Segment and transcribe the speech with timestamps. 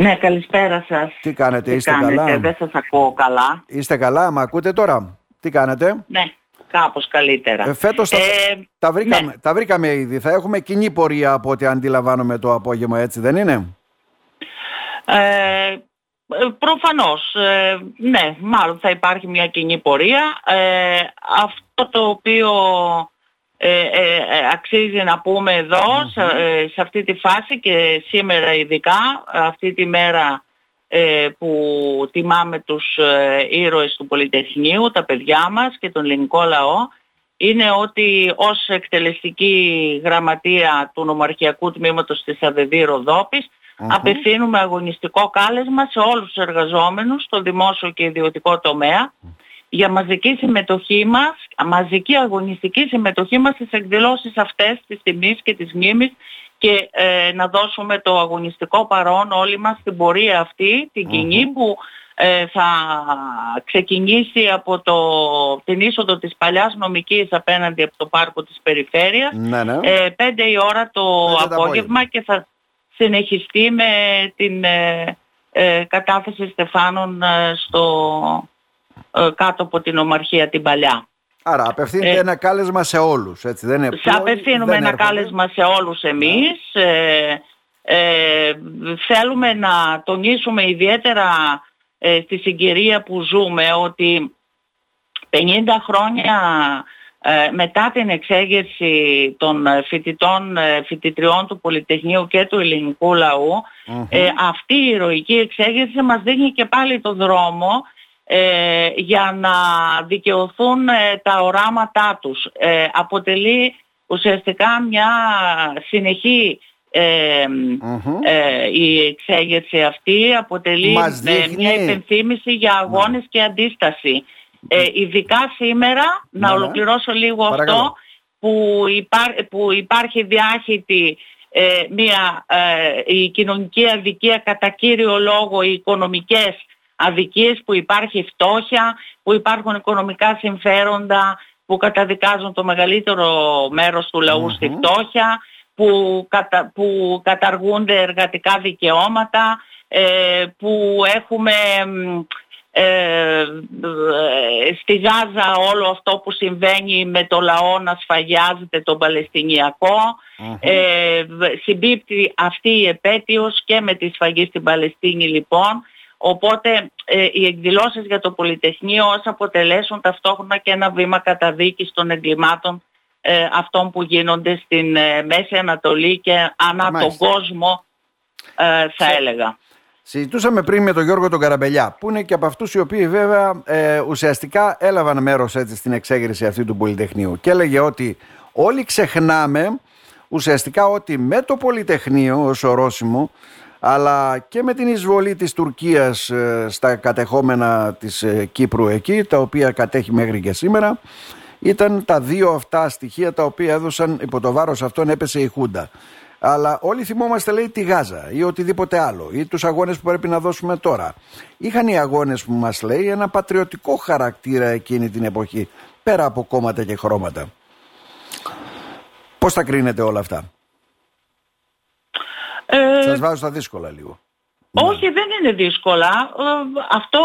[0.00, 1.12] Ναι, καλησπέρα σας.
[1.20, 3.64] Τι κάνετε, Τι είστε κάνετε, καλά; δεν σας ακούω καλά.
[3.66, 6.22] Είστε καλά, μα ακούτε τώρα; Τι κάνετε; Ναι,
[6.70, 7.68] κάπως καλύτερα.
[7.68, 9.32] Ε, φέτος τα, Ε, τα, βρήκαμε, ναι.
[9.40, 10.18] τα βρήκαμε ήδη.
[10.18, 13.74] Θα έχουμε κοινή πορεία από ό,τι αντιλαμβάνομαι το απόγευμα, έτσι δεν είναι;
[15.04, 15.78] Ε, ε,
[16.58, 20.22] προφανώς, ε, ναι, μάλλον θα υπάρχει μια κοινή πορεία.
[20.44, 21.00] Ε,
[21.44, 22.50] αυτό το οποίο
[23.62, 28.54] ε, ε, ε, αξίζει να πούμε εδώ, σε, ε, σε αυτή τη φάση και σήμερα
[28.54, 30.44] ειδικά, αυτή τη μέρα
[30.88, 36.88] ε, που τιμάμε τους ε, ήρωες του Πολυτεχνείου, τα παιδιά μας και τον ελληνικό λαό,
[37.36, 45.98] είναι ότι ως εκτελεστική γραμματεία του Νομαρχιακού Τμήματος της ΑΔΔ Ροδόπης απευθύνουμε αγωνιστικό κάλεσμα σε
[45.98, 49.12] όλους τους εργαζόμενους στο δημόσιο και ιδιωτικό τομέα
[49.70, 51.34] για μαζική συμμετοχή μας,
[51.66, 56.12] μαζική αγωνιστική συμμετοχή μας στις εκδηλώσεις αυτές της τιμής και της μνήμης
[56.58, 61.76] και ε, να δώσουμε το αγωνιστικό παρόν όλοι μας στην πορεία αυτή, την κοινή που
[62.14, 62.66] ε, θα
[63.64, 64.96] ξεκινήσει από το,
[65.64, 69.78] την είσοδο της παλιάς νομικής απέναντι από το πάρκο της περιφέρειας Ναι, ναι.
[69.82, 71.02] ε, 5 η ώρα το
[71.38, 72.04] Πέντε το απόγευμα απόγευμα.
[72.04, 72.46] και θα
[72.94, 73.84] συνεχιστεί με
[74.36, 75.16] την ε,
[75.52, 78.49] ε, κατάθεση στεφάνων ε, στο, ε,
[79.34, 81.04] κάτω από την Ομαρχία την παλιά.
[81.42, 83.96] Άρα απευθύνεται ε, ένα κάλεσμα σε όλους, έτσι δεν είναι.
[83.96, 85.02] Σε Όλοι απευθύνουμε δεν ένα έρχονται.
[85.04, 86.74] κάλεσμα σε όλους εμείς.
[86.74, 87.42] Ε,
[87.82, 88.52] ε,
[89.06, 91.28] θέλουμε να τονίσουμε ιδιαίτερα
[91.98, 94.34] ε, στη συγκυρία που ζούμε ότι
[95.30, 95.36] 50
[95.86, 96.40] χρόνια
[97.22, 103.62] ε, μετά την εξέγερση των ε, φοιτητών, ε, φοιτητριών του Πολυτεχνείου και του ελληνικού λαού,
[103.86, 104.06] Μμμ.
[104.08, 107.84] ε, αυτή η ηρωική εξέγερση μας δίνει και πάλι το δρόμο
[108.32, 109.50] ε, για να
[110.06, 112.44] δικαιωθούν ε, τα οράματά τους.
[112.58, 113.74] Ε, αποτελεί
[114.06, 115.08] ουσιαστικά μια
[115.86, 116.58] συνεχή
[116.90, 118.18] ε, Μμμ.
[118.22, 124.24] ε, η εξέγερση αυτή αποτελεί Μας ε, δείχνει- μια υπενθύμηση για αγώνες και αντίσταση.
[124.68, 126.60] Ε, ειδικά σήμερα, να Ναι, ναι.
[126.60, 127.78] ολοκληρώσω λίγο Παρακαλώ.
[127.78, 127.94] αυτό,
[128.40, 131.18] που, υπά- που υπάρχει διάχυτη
[131.50, 136.54] ε, μια ε, η κοινωνική αδικία κατά κύριο λόγο οι οικονομικές
[137.06, 143.28] αδικίες που υπάρχει φτώχεια, που υπάρχουν οικονομικά συμφέροντα που καταδικάζουν το μεγαλύτερο
[143.70, 144.76] μέρος του λαού στη Μμμ.
[144.76, 145.40] φτώχεια,
[145.74, 151.52] που, κατα, που καταργούνται εργατικά δικαιώματα, ε, που έχουμε
[151.86, 152.20] μ,
[152.72, 153.46] ε, ε,
[154.80, 159.96] στη Γάζα όλο αυτό που συμβαίνει με το λαό να σφαγιάζεται τον Παλαιστινιακό.
[160.38, 160.56] Μμμ.
[160.60, 165.82] Ε, β- συμπίπτει αυτή η επέτειος και με τη σφαγή στην Παλαιστίνη λοιπόν.
[166.22, 172.10] Οπότε ε, οι εκδηλώσεις για το Πολυτεχνείο ως αποτελέσουν ταυτόχρονα και ένα βήμα καταδίκης των
[172.10, 172.82] εγκλημάτων
[173.20, 177.00] ε, αυτών που γίνονται στην ε, Μέση Ανατολή και ανά Μάλιστα.
[177.18, 177.84] τον κόσμο
[178.56, 178.64] ε,
[178.96, 179.58] θα Σε- έλεγα.
[180.02, 183.62] Συζητούσαμε πριν με τον Γιώργο τον Καραμπελιά, που είναι και από αυτούς οι οποίοι βέβαια
[183.64, 187.38] ε, ουσιαστικά έλαβαν μέρος στην εξέγερση αυτή του Πολυτεχνείου.
[187.40, 188.16] Και έλεγε ότι
[188.52, 189.68] όλοι ξεχνάμε
[190.28, 193.30] ουσιαστικά ότι με το Πολυτεχνείο ως ορόσημο,
[193.80, 199.38] αλλά και με την εισβολή της Τουρκίας ε, στα κατεχόμενα της ε, Κύπρου εκεί, τα
[199.38, 200.98] οποία κατέχει μέχρι και σήμερα,
[201.58, 205.90] ήταν τα δύο αυτά στοιχεία τα οποία έδωσαν υπό το βάρος αυτών έπεσε η Χούντα.
[206.42, 210.40] Αλλά όλοι θυμόμαστε λέει τη Γάζα ή οτιδήποτε άλλο ή τους αγώνες που πρέπει να
[210.40, 211.14] δώσουμε τώρα.
[211.56, 215.68] Είχαν οι αγώνες που μας λέει ένα πατριωτικό χαρακτήρα εκείνη την εποχή
[216.02, 217.48] πέρα από κόμματα και χρώματα.
[219.38, 220.50] Πώς τα κρίνετε όλα αυτά;
[222.70, 224.18] Ε, Σας βάζω στα δύσκολα λίγο.
[224.72, 226.30] Όχι, δεν είναι δύσκολα.
[226.38, 226.42] Ε,
[226.90, 227.20] Αυτό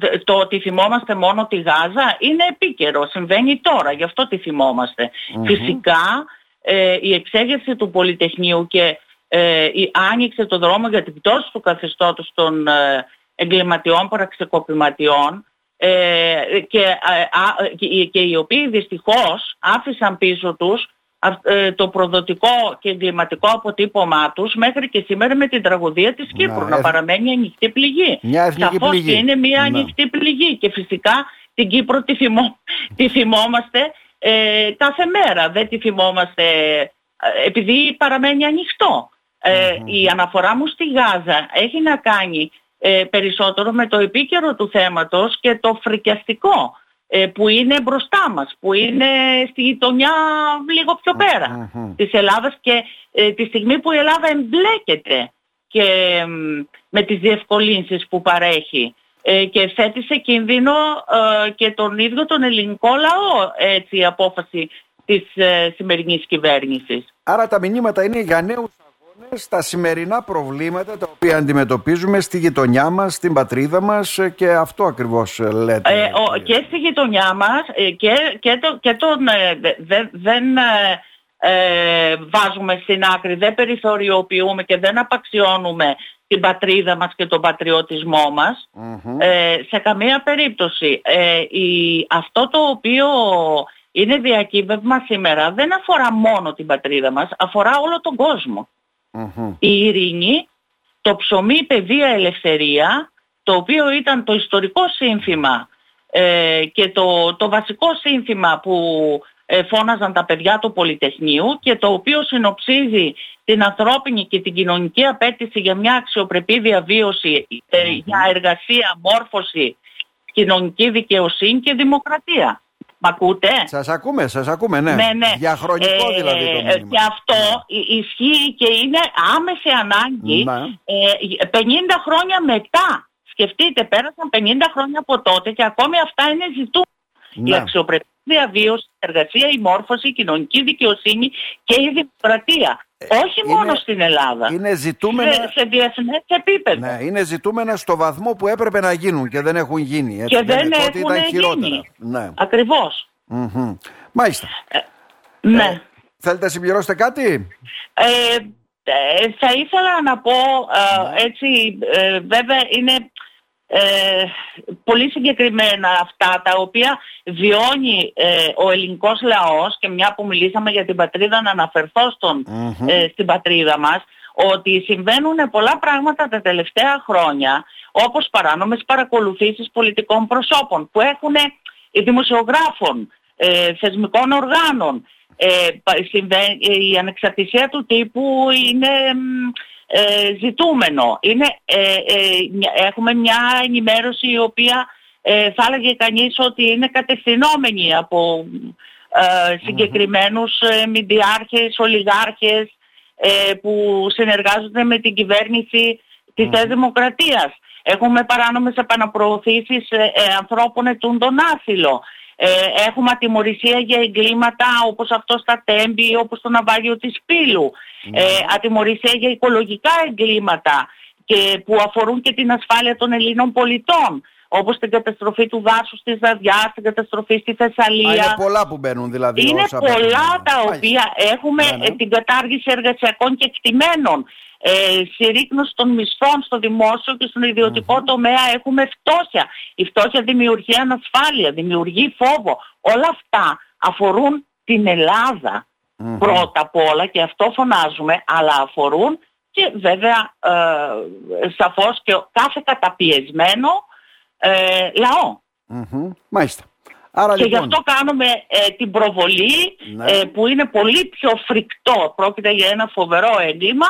[0.00, 3.06] ε, το ότι θυμόμαστε μόνο τη Γάζα είναι επίκαιρο.
[3.06, 5.10] Συμβαίνει τώρα, γι' αυτό τη θυμόμαστε.
[5.46, 6.26] Φυσικά
[6.60, 8.98] ε, η εξέγερση του Πολυτεχνείου και
[9.28, 15.44] ε, η, άνοιξε το δρόμο για την πτώση του καθεστώτος των ε, εγκληματιών παραξεκοπηματιών
[15.76, 20.97] ε, και, ε, α, ε, και, και οι οποίοι δυστυχώς άφησαν πίσω τους αυ- ε,
[21.74, 26.74] το προδοτικό και εγκληματικό αποτύπωμά τους μέχρι και σήμερα με την τραγωδία της Κύπρου να
[26.74, 28.18] εθ- παραμένει ανοιχτή πληγή.
[28.22, 29.12] Μια εθνική Σαφώς πληγή.
[29.12, 29.66] και είναι μια Ναι.
[29.66, 32.58] ανοιχτή πληγή και φυσικά την Κύπρο τη, θυμό,
[32.96, 33.78] τη θυμόμαστε
[34.18, 35.48] ε, κάθε μέρα.
[35.50, 36.42] Δεν τη θυμόμαστε
[37.20, 39.08] ε, επειδή παραμένει ανοιχτό.
[39.40, 44.68] Ε, Η αναφορά μου στη Γάζα έχει να κάνει ε, περισσότερο με το επίκαιρο του
[44.72, 46.87] θέματος και το φρικιαστικό ε,
[47.34, 49.06] που είναι μπροστά μας, που είναι
[49.50, 50.12] στη γειτονιά
[50.74, 51.94] λίγο πιο πέρα Μμμ.
[51.94, 52.82] της Ελλάδας και
[53.12, 55.32] ε, τη στιγμή που η Ελλάδα εμπλέκεται
[55.68, 55.84] και
[56.26, 60.72] μ, με τις διευκολύνσεις που παρέχει ε, και θέτει σε κίνδυνο
[61.46, 64.70] ε, και τον ίδιο τον ελληνικό λαό έτσι η απόφαση
[65.04, 67.04] της ε, σημερινής κυβέρνησης.
[67.22, 68.87] Άρα τα μηνύματα είναι για νέους αγώνες
[69.34, 75.38] στα σημερινά προβλήματα τα οποία αντιμετωπίζουμε στη γειτονιά μας, στην πατρίδα μας και αυτό ακριβώς
[75.38, 76.04] λέτε.
[76.04, 77.62] Ε, ο, και στη γειτονιά μας
[77.96, 79.18] και, και, το, και τον,
[80.10, 80.44] δεν
[81.38, 85.96] ε, βάζουμε στην άκρη, δεν περιθωριοποιούμε και δεν απαξιώνουμε
[86.26, 88.68] την πατρίδα μας και τον πατριωτισμό μας
[89.18, 91.00] ε, σε καμία περίπτωση.
[91.04, 93.06] Ε, η, αυτό το οποίο
[93.90, 98.14] είναι διακύβευμα σήμερα δεν αφορά μόνο την πατρίδα μας, αφορά όλο τον
[99.10, 100.48] κοσμο Η ειρήνη,
[101.00, 103.12] το ψωμί, η παιδεία, ελευθερία,
[103.42, 105.68] το οποίο ήταν το ιστορικό σύνθημα
[106.10, 108.76] ε, και το, το βασικό σύνθημα που
[109.46, 113.14] ε, φώναζαν τα παιδιά του Πολυτεχνείου και το οποίο συνοψίζει
[113.44, 119.76] την ανθρώπινη και την κοινωνική απέτηση για μια αξιοπρεπή διαβίωση, ε, για εργασία, μόρφωση,
[120.32, 122.62] κοινωνική δικαιοσύνη και δημοκρατία.
[122.98, 124.94] Μ' ακούτε; Σας ακούμε, σας ακούμε, ναι.
[124.94, 125.32] ναι, ναι.
[125.36, 126.90] Για χρονικό ε, δηλαδή το μήνυμα.
[126.90, 128.98] Και αυτό ισχύει και είναι
[129.36, 130.44] άμεση ανάγκη
[131.50, 131.58] 50
[132.04, 133.08] χρόνια μετά.
[133.30, 134.38] Σκεφτείτε, πέρασαν 50
[134.72, 137.58] χρόνια από τότε και ακόμη αυτά είναι ζητούμενα.
[137.58, 141.30] Η αξιοπρεπή διαβίωση, εργασία, η μόρφωση, η κοινωνική δικαιοσύνη
[141.64, 142.86] και η δημοκρατία.
[142.98, 144.48] Ε, Όχι μόνο στην Ελλάδα.
[144.52, 145.32] Είναι ζητούμενα...
[145.32, 146.86] Σε, σε διεθνές επίπεδο.
[146.86, 150.20] Ναι, είναι ζητούμενα στο βαθμό που έπρεπε να γίνουν και δεν έχουν γίνει.
[150.20, 151.90] Έτσι, και δεν, δεν έχουν ήταν γίνει.
[151.96, 152.30] Ναι.
[152.36, 153.08] Ακριβώς.
[153.30, 153.76] Mm-hmm.
[154.12, 154.48] Μάλιστα.
[154.68, 154.78] Ε,
[155.40, 155.64] ναι.
[155.64, 155.82] Ε,
[156.18, 157.46] θέλετε να συμπληρώσετε κάτι;
[157.94, 158.36] Ε,
[158.82, 161.78] ε, θα ήθελα να πω, ε, έτσι,
[162.26, 163.10] βέβαια είναι
[163.70, 164.24] ε,
[164.84, 170.84] πολύ συγκεκριμένα αυτά τα οποία βιώνει ε, ο ελληνικός λαός και μια που μιλήσαμε για
[170.84, 172.46] την πατρίδα να αναφερθώ στον,
[172.86, 174.04] ε, στην πατρίδα μας
[174.34, 181.34] ότι συμβαίνουν πολλά πράγματα τα τελευταία χρόνια όπως παράνομες παρακολουθήσεις πολιτικών προσώπων που έχουν
[181.90, 183.12] οι δημοσιογράφων,
[183.80, 185.06] θεσμικών οργάνων.
[186.92, 188.88] Η ανεξαρτησία του τύπου είναι
[189.90, 191.18] ε, ζητούμενο.
[191.20, 194.86] Είναι, ε, ε, έχουμε μια ενημέρωση η οποία
[195.54, 198.46] θα έλεγε κανείς ότι είναι κατευθυνόμενη από
[199.64, 202.70] συγκεκριμένους μηντιάρχες, ολιγάρχες
[203.62, 206.00] που συνεργάζονται με την κυβέρνηση
[206.34, 206.66] της mm.
[206.68, 207.52] Δημοκρατίας.
[207.82, 209.88] Έχουμε παράνομες επαναπροωθήσεις
[210.40, 212.02] ανθρώπων ετούν τον άσυλο.
[212.40, 212.48] Ε,
[212.86, 217.72] έχουμε ατιμορρησία για εγκλήματα όπως αυτό στα Τέμπη, όπως το ναυάγιο της Πύλου.
[218.12, 218.22] Ε,
[218.54, 220.88] ατιμορρησία για οικολογικά εγκλήματα
[221.24, 226.18] και που αφορούν και την ασφάλεια των Ελλήνων πολιτών όπως την καταστροφή του δάσους της
[226.18, 228.12] Δαδιάς, την καταστροφή στη Θεσσαλία.
[228.12, 229.48] είναι πολλά που μπαίνουν δηλαδή.
[229.48, 231.96] Είναι πολλά τα οποία έχουμε ναι, ναι.
[231.96, 234.24] την κατάργηση εργασιακών και εκτιμένων
[234.58, 239.46] ε, συρρήκνωση των μισθών στο δημόσιο και στον ιδιωτικο τομέα έχουμε φτώχεια.
[239.74, 242.58] Η φτώχεια δημιουργεί ανασφάλεια, δημιουργεί φόβο.
[242.80, 245.66] Όλα αυτά αφορούν την ελλαδα
[246.18, 249.18] πρώτα απ' όλα και αυτό φωνάζουμε, αλλά αφορούν
[249.50, 253.68] και βέβαια ε, σαφώς και κάθε καταπιεσμένο
[254.38, 255.38] ε, λαό.
[256.28, 256.64] Μάλιστα.
[257.10, 257.58] Άρα, και λοιπόν...
[257.58, 260.10] γι' αυτό κάνουμε ε, την προβολή ναι.
[260.10, 262.12] ε, που είναι πολύ πιο φρικτό.
[262.16, 263.86] Πρόκειται για ένα φοβερό έγκλημα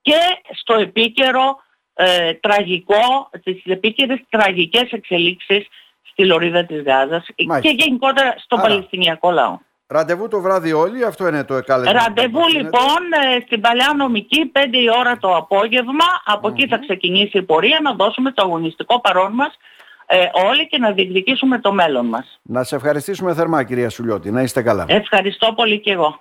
[0.00, 0.18] και
[0.60, 1.56] στο επίκαιρο
[1.94, 5.66] ε, τραγικό, τις επίκαιρες τραγικές εξελίξεις
[6.02, 9.58] στη Λωρίδα της Γάζας και γενικότερα στο Άρα, Παλαιστινιακό λαό.
[9.86, 11.92] Ραντεβού το βράδυ όλοι, αυτό είναι το εκάλεσμα.
[11.92, 13.00] Ραντεβού λοιπόν
[13.34, 17.78] ε, στην Παλαιά Νομική 5 η ώρα το απόγευμα, από εκεί θα ξεκινήσει η πορεία
[17.82, 19.56] να δώσουμε το αγωνιστικό παρόν μας
[20.10, 22.40] ε, όλοι και να διεκδικήσουμε το μέλλον μας.
[22.42, 24.84] Να σε ευχαριστήσουμε θερμά κυρία Σουλιώτη, να είστε καλά.
[24.88, 26.20] Ευχαριστώ πολύ και εγώ.